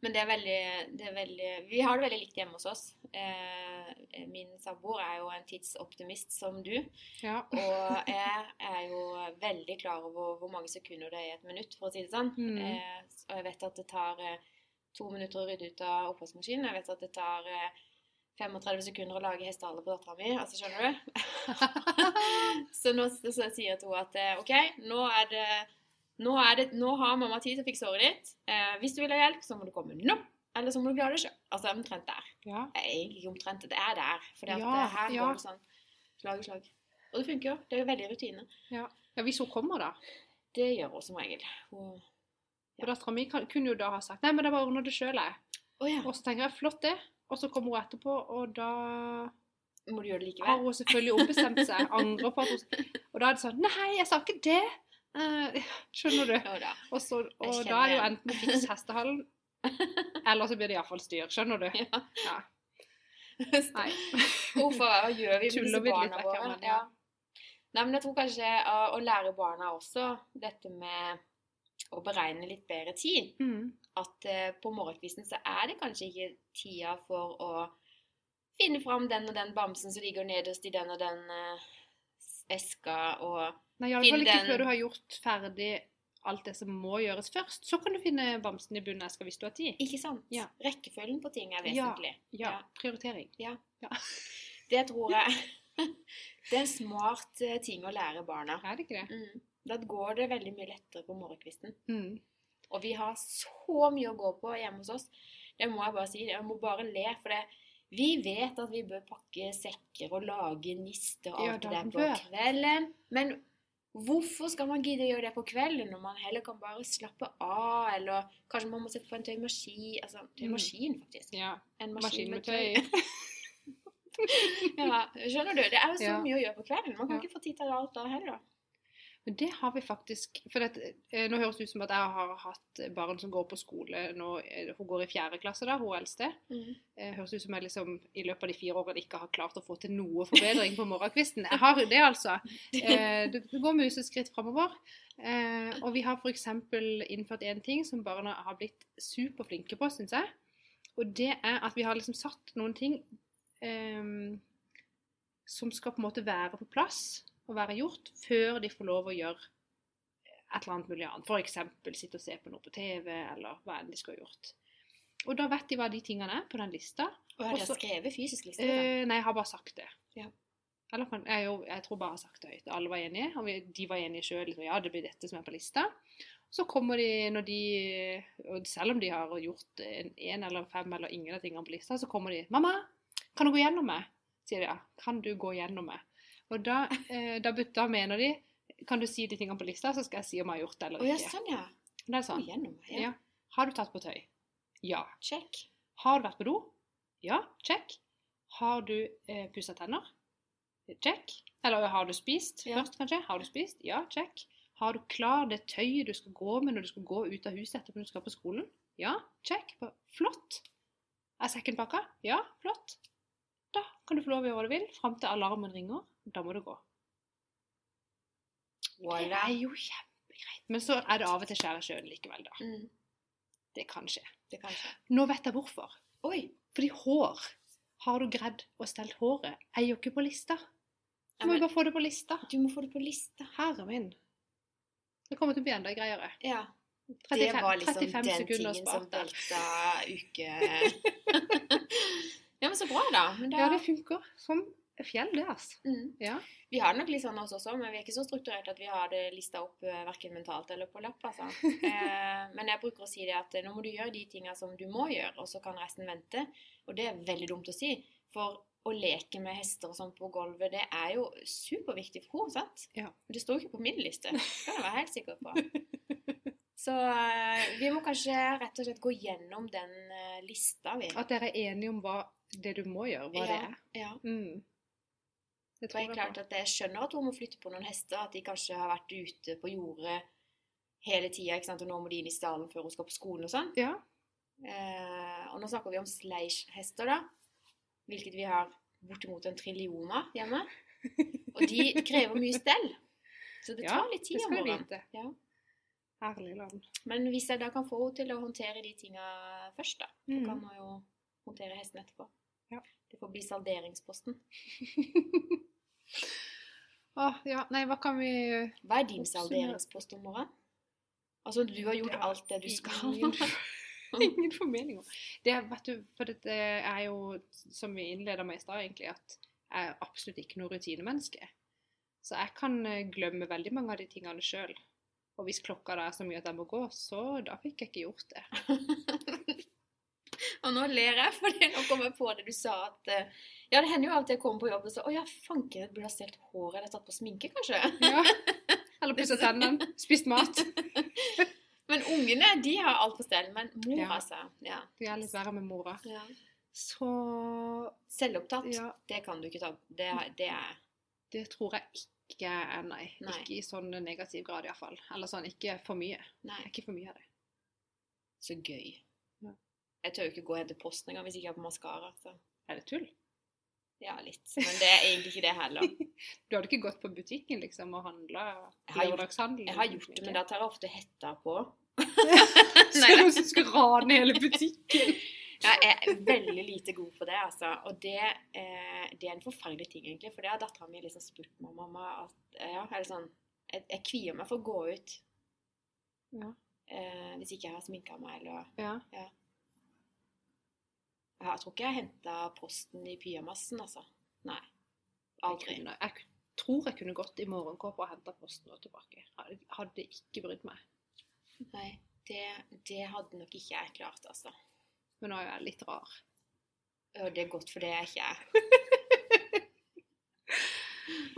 [0.01, 0.61] Men det er, veldig,
[0.97, 2.81] det er veldig Vi har det veldig likt hjemme hos oss.
[3.13, 6.73] Eh, min samboer er jo en tidsoptimist som du.
[7.21, 7.43] Ja.
[7.45, 9.03] Og jeg er jo
[9.43, 12.09] veldig klar over hvor mange sekunder det er i et minutt, for å si det
[12.15, 12.33] sånn.
[12.33, 12.57] Mm.
[12.65, 14.49] Eh, og jeg vet at det tar eh,
[14.97, 16.65] to minutter å rydde ut av oppvaskmaskinen.
[16.67, 17.81] Jeg vet at det tar eh,
[18.41, 20.31] 35 sekunder å lage hestehale på dattera mi.
[20.39, 20.91] Altså, skjønner du?
[22.81, 24.53] så nå så sier jeg til henne at eh, OK,
[24.89, 25.45] nå er det
[26.21, 28.33] nå, er det, nå har mamma tid til å fikse håret ditt.
[28.51, 30.17] Eh, hvis du vil ha hjelp, så må du komme nå.
[30.59, 31.35] Eller så må du klare det sjøl.
[31.55, 32.27] Altså omtrent der.
[32.45, 32.65] ja.
[32.75, 34.25] Er egentlig ikke omtrent, det er der.
[34.37, 35.25] For Ja, her ja.
[35.25, 35.61] går det sånn
[36.21, 36.67] slag i slag.
[37.11, 37.55] Og det funker jo.
[37.71, 38.47] Det er veldig rutine.
[38.73, 38.87] ja.
[39.21, 39.89] Hvis hun kommer, da.
[40.55, 41.41] Det gjør hun som regel.
[41.71, 41.97] Hun
[42.79, 45.17] For dattera mi kunne jo da ha sagt Nei, men det bare ordner det sjøl,
[45.17, 45.63] jeg.
[45.81, 46.03] Å ja.
[46.05, 46.95] Og så tenker jeg flott, det.
[47.31, 48.69] Og så kommer hun etterpå, og da
[49.91, 51.89] Må du gjøre det har hun selvfølgelig ombestemt seg.
[51.97, 54.63] Angrer på at hun Og da er det sånn Nei, jeg sa ikke det!
[55.11, 55.57] Uh,
[55.91, 56.35] skjønner du?
[56.39, 56.71] Oh, da.
[56.93, 59.17] Og, så, og da er det jo enten å fikse hestehallen,
[60.31, 61.27] eller så blir det iallfall styr.
[61.33, 61.67] Skjønner du?
[61.75, 61.99] Ja.
[62.23, 62.37] Ja.
[63.75, 63.89] Nei.
[64.55, 66.55] Hvorfor gjør vi med disse barna våre?
[66.63, 66.69] ja.
[66.69, 66.79] Ja.
[67.71, 71.21] Nei, men jeg tror kanskje å, å lære barna også dette med
[71.91, 73.33] å beregne litt bedre tid.
[73.39, 73.71] Mm.
[73.99, 77.51] At eh, på morgenkvisten så er det kanskje ikke tida for å
[78.61, 81.69] finne fram den og den bamsen som ligger nederst i den og den eh,
[82.55, 85.71] eska, og Nei, iallfall ikke den- før du har gjort ferdig
[86.29, 87.65] alt det som må gjøres først.
[87.65, 89.75] Så kan du finne bamsen i bunnen eska hvis du har tid.
[89.81, 90.25] Ikke sant?
[90.29, 90.45] Ja.
[90.61, 91.87] Rekkefølgen på ting er Ja.
[91.89, 92.11] vesentlig.
[92.31, 92.61] Ja, Ja.
[92.79, 93.29] prioritering.
[94.69, 95.33] Det tror jeg
[96.51, 98.59] Det er en smart eh, ting å lære barna.
[98.63, 99.09] Er det ikke det?
[99.09, 99.41] Mm.
[99.67, 101.75] Da går det veldig mye lettere på morgenkvisten.
[101.91, 102.19] Mm.
[102.71, 105.07] Og vi har så mye å gå på hjemme hos oss.
[105.59, 106.23] Det må jeg bare si.
[106.29, 107.05] Jeg må bare le.
[107.21, 107.41] For det,
[107.91, 112.07] vi vet at vi bør pakke sekker og lage nister og alt det der på
[112.23, 112.87] kvelden.
[113.11, 113.33] Men
[113.91, 117.27] hvorfor skal man gidde å gjøre det på kvelden når man heller kan bare slappe
[117.43, 117.91] av?
[117.97, 119.99] Eller kanskje man må sette på en tøymaskin.
[120.01, 121.35] Altså tøymaskin, faktisk.
[121.37, 121.57] Ja.
[121.83, 122.79] En Maskin med tøy.
[122.79, 123.03] tøy.
[124.77, 125.61] ja, skjønner du?
[125.67, 126.17] Det er jo så Ja.
[126.23, 126.97] mye å gjøre på kvelden.
[126.97, 127.21] Man kan Ja.
[127.21, 128.39] ikke få tid til alt da heller.
[129.25, 132.13] Men det har vi faktisk For det, eh, nå høres det ut som at jeg
[132.15, 135.77] har hatt barn som går på skole nå, eh, Hun går i fjerde klasse, da,
[135.77, 136.31] hun eldste.
[136.49, 136.73] Mm.
[136.97, 139.59] Eh, høres ut som jeg liksom i løpet av de fire årene ikke har klart
[139.61, 141.45] å få til noe forbedring på morgenkvisten.
[141.45, 142.39] Jeg har det, altså.
[142.73, 144.73] Det går museskritt framover.
[145.81, 146.47] Og vi har f.eks.
[147.13, 150.29] innført en ting som barna har blitt superflinke på, syns jeg.
[150.97, 152.97] Og det er at vi har liksom satt noen ting
[153.61, 154.39] um,
[155.47, 159.11] som skal på en måte være på plass og være gjort før de får lov
[159.11, 159.49] å gjøre
[160.51, 161.29] et eller annet mulig annet.
[161.29, 161.57] F.eks.
[161.99, 164.53] sitte og se på noe på TV, eller hva enn de skal ha gjort.
[165.29, 167.07] Og da vet de hva de tingene er på den lista.
[167.37, 168.65] Og har dere skrevet fysisk liste?
[168.65, 169.87] Eh, nei, jeg har bare sagt det.
[170.17, 170.27] Ja.
[170.91, 172.71] Eller jeg, jeg tror bare jeg har sagt det høyt.
[172.75, 174.51] Alle var enige, og vi, de var enige sjøl.
[174.59, 175.85] Ja, det blir dette som er på lista.
[176.51, 177.59] Så kommer de når de
[178.51, 181.77] og Selv om de har gjort en, en eller fem eller ingen av tingene på
[181.77, 182.73] lista, så kommer de 'Mamma,
[183.37, 184.09] kan du gå gjennom meg?'
[184.43, 184.67] sier de.
[184.67, 184.77] ja.
[184.99, 186.03] 'Kan du gå gjennom meg?'
[186.51, 188.31] Og da, eh, da, but- en mener de
[188.87, 190.79] 'Kan du si de tingene på lista, så skal jeg si om jeg har gjort
[190.79, 191.31] det eller oh, ja, ikke'.
[191.31, 191.65] sånn ja.
[192.07, 192.45] Det er sånn.
[192.47, 192.79] gjennom.
[192.89, 192.99] Ja.
[192.99, 193.13] Ja.
[193.55, 194.23] Har du tatt på tøy?
[194.83, 195.05] Ja.
[195.21, 195.67] Check.
[195.97, 196.71] Har du vært på do?
[197.21, 197.97] Ja, check.
[198.59, 200.01] Har du eh, pussa tenner?
[200.99, 201.29] Check.
[201.63, 202.81] Eller har du spist Ja.
[202.81, 203.21] først, kanskje?
[203.23, 203.77] Har du spist?
[203.83, 204.45] Ja, check.
[204.79, 207.53] Har du klar det tøyet du skal gå med når du skal gå ut av
[207.53, 208.67] huset etterpå når du skal på skolen?
[208.97, 209.75] Ja, check.
[210.11, 210.61] Flott.
[211.39, 212.03] Er sekken pakka?
[212.23, 212.97] Ja, flott.
[213.73, 216.01] Da kan du få lov å gjøre hva du vil fram til alarmen ringer.
[216.25, 216.75] Da må du gå.
[219.01, 220.65] Det er jo kjempegreit.
[220.69, 222.53] Men så er det av og til skjære sjøen likevel, da.
[222.61, 222.89] Mm,
[223.75, 224.05] Det kan
[224.51, 224.91] det kan skje.
[225.15, 225.89] Nå vet jeg hvorfor.
[226.27, 226.51] Oi.
[226.75, 227.41] Fordi hår
[228.01, 229.57] Har du greid å stelle håret?
[229.77, 230.55] Er jo ikke på lista.
[231.37, 232.39] Du må jo bare få det på lista.
[232.49, 233.45] du må få det på lista.
[233.57, 234.07] Herre min.
[235.29, 236.31] Det kommer til å bli enda greiere.
[236.41, 236.63] Ja.
[237.07, 239.61] Det var liksom 35 den sekunder tingen som velta
[240.07, 240.49] uke...
[242.61, 243.23] ja, men så bra, da.
[243.39, 244.63] Men da Ja, det funker som
[245.07, 245.77] fjell, det, altså.
[245.85, 246.07] mm.
[246.19, 246.37] Ja.
[246.71, 248.79] Vi har det nok litt sånn oss også, men vi er ikke så strukturert at
[248.79, 251.19] vi har det lista opp uh, verken mentalt eller på lapp.
[251.29, 251.47] Altså.
[251.91, 254.53] Eh, men jeg bruker å si det at eh, nå må du gjøre de tinga
[254.55, 256.45] som du må gjøre, og så kan resten vente.
[256.87, 257.91] Og det er veldig dumt å si.
[258.33, 262.55] For å leke med hester og sånn på gulvet, det er jo superviktig for henne,
[262.55, 262.87] sant?
[262.97, 263.11] Ja.
[263.29, 264.31] Det står jo ikke på min liste.
[264.33, 265.55] Det kan jeg være helt sikker på.
[266.81, 271.11] Så eh, vi må kanskje rett og slett gå gjennom den eh, lista, vi.
[271.13, 272.15] At dere er enige om hva
[272.57, 273.49] det du må gjøre, hva Ja.
[273.51, 273.75] det er.
[274.01, 274.11] Ja.
[274.25, 274.63] Mm.
[275.81, 278.35] Det tror jeg klart at jeg skjønner at hun må flytte på noen hester, at
[278.35, 280.19] de kanskje har vært ute på jordet
[281.07, 283.53] hele tida, og nå må de inn i stallen før hun skal på skolen og
[283.53, 283.71] sånn.
[283.79, 283.95] Ja.
[284.61, 287.17] Eh, og nå snakker vi om sleish-hester, da,
[288.11, 288.69] hvilket vi har
[289.01, 290.61] bortimot en trillion av hjemme.
[291.55, 292.91] Og de krever mye stell.
[293.65, 295.01] Så det Ja, tar litt tid om morgenen.
[295.17, 295.25] Ja.
[296.21, 296.85] Herlig land.
[297.09, 299.25] Men hvis jeg da kan få henne til å håndtere de tinga
[299.73, 300.45] først, da, så Mm.
[300.45, 301.01] kan hun jo
[301.47, 302.29] håndtere hesten etterpå.
[302.69, 302.81] Ja.
[303.09, 304.37] Det får bli salderingsposten.
[307.21, 308.31] Åh, ja, nei, hva kan vi
[308.87, 310.51] Hva er din salderingspost morgenen?
[311.41, 313.15] Altså, du har gjort alt det du skal.
[314.21, 315.03] Ingen, formeninger.
[315.45, 319.37] Det, vet du, for det er jo, som vi innleda med i stad, egentlig, at
[319.71, 321.47] jeg er absolutt ikke noe rutinemenneske.
[322.21, 324.75] Så jeg kan eh, glemme veldig mange av de tingene sjøl.
[325.39, 327.89] Og hvis klokka da er så mye at jeg må gå, så da fikk jeg
[327.89, 328.43] ikke gjort det.
[330.67, 333.25] Og nå ler jeg, fordi nå kom jeg på det du sa at eh,
[333.71, 335.23] Ja, det hender jo av og til jeg kommer på jobb og så Å ja,
[335.47, 337.79] fanken, jeg burde ha stelt håret eller tatt på sminke, kanskje.
[338.05, 338.23] Ja.
[339.01, 340.59] Eller pussa tennene, spist mat.
[341.89, 343.47] Men ungene, de har alt på stell.
[343.55, 344.11] Men mor, Ja.
[344.19, 344.37] altså.
[344.61, 344.77] Ja.
[345.01, 345.95] Det er litt verre med mora.
[346.05, 346.21] ja.
[346.71, 347.07] Så
[348.07, 350.07] Selvopptatt, ja, det kan du ikke ta Det,
[350.39, 350.77] det er
[351.33, 353.09] det tror jeg ikke er, nei.
[353.25, 353.33] Nei.
[353.41, 354.95] Ikke i sånn negativ grad, iallfall.
[355.15, 356.19] Eller sånn ikke for mye.
[356.47, 357.25] Nei, Ikke for mye av det.
[358.39, 358.93] så gøy.
[360.01, 360.07] Ja.
[360.09, 362.13] Jeg tør jo ikke gå og hente posten engang hvis jeg ikke har på maskara.
[362.69, 363.07] Er det tull?
[364.01, 364.41] Ja, litt.
[364.57, 365.91] Men det er egentlig ikke det heller.
[366.49, 368.45] Du hadde ikke gått på butikken liksom og handla
[368.97, 369.67] lørdagshandel?
[369.69, 371.53] Jeg har gjort det, men da tar jeg ofte hetta på.
[372.01, 375.13] Ser Nei, noen som skal rane hele butikken?
[375.61, 377.69] Jeg er veldig lite god på det, altså.
[377.85, 378.17] Og det,
[378.57, 380.31] eh, det er en forferdelig ting, egentlig.
[380.33, 383.27] For det har dattera mi liksom spurt meg, mamma, at ja, er det sånn
[383.71, 385.13] Jeg, jeg kvier meg for å gå ut
[386.41, 386.49] Ja.
[386.89, 388.95] eh, hvis ikke jeg har sminka meg, eller ja.
[389.13, 389.29] Har-
[391.49, 394.01] jeg tror ikke jeg henta posten i pyjamasen, altså.
[394.49, 394.61] Nei.
[395.47, 395.71] Aldri.
[395.79, 396.11] Jeg, jeg
[396.61, 399.19] tror jeg kunne gått i morgenkåpa og henta posten og tilbake.
[399.77, 400.79] Hadde- ikke brydd meg.
[401.73, 401.89] Nei,
[402.29, 402.43] det,
[402.89, 404.51] det hadde nok ikke jeg klart, altså.
[405.21, 406.09] Men nå er jeg litt rar.
[407.17, 408.37] Ja, det er godt, for det er ikke jeg.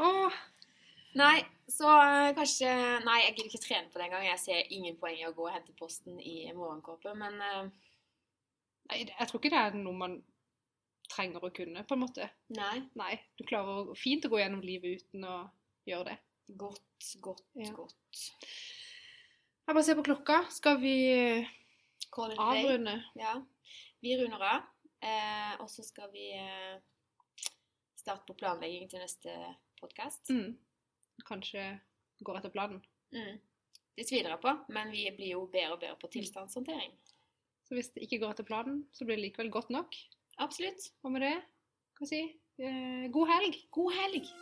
[0.04, 0.32] Åh,
[1.14, 2.66] Nei, så eh, kanskje
[3.06, 4.24] Nei, jeg gidder ikke trene på det engang.
[4.26, 7.72] Jeg ser ingen poeng i å gå og hente posten i morgenkåpe, men det-
[8.92, 10.24] jeg tror ikke det er noe man
[11.14, 12.30] trenger å kunne, på en måte.
[12.50, 12.82] nei.
[12.96, 15.36] Nei, du klarer fint å gå gjennom livet uten å
[15.86, 16.18] gjøre det.
[16.58, 17.72] Godt, godt, Ja.
[17.72, 17.96] godt.
[19.68, 20.50] Jeg bare ser på klokka.
[20.52, 21.48] Skal vi
[22.14, 23.04] avrunde?
[23.16, 23.42] Ja.
[24.02, 24.64] Vi runder av,
[25.02, 26.80] eh, og så skal vi eh,
[27.96, 30.30] starte på planlegging til neste podkast.
[30.30, 30.58] Mm.
[31.26, 31.80] Kanskje
[32.24, 32.84] går etter planen.
[33.14, 33.40] Mm.
[33.96, 36.92] Det tviler jeg på, men vi blir jo bedre og bedre på tilstandshåndtering.
[37.64, 39.96] Så hvis det ikke går etter planen, så blir det likevel godt nok.
[40.44, 40.90] Absolutt.
[41.04, 41.36] Og med det,
[42.00, 42.24] hva si,
[42.60, 43.62] eh, god helg!
[43.72, 44.34] God helg!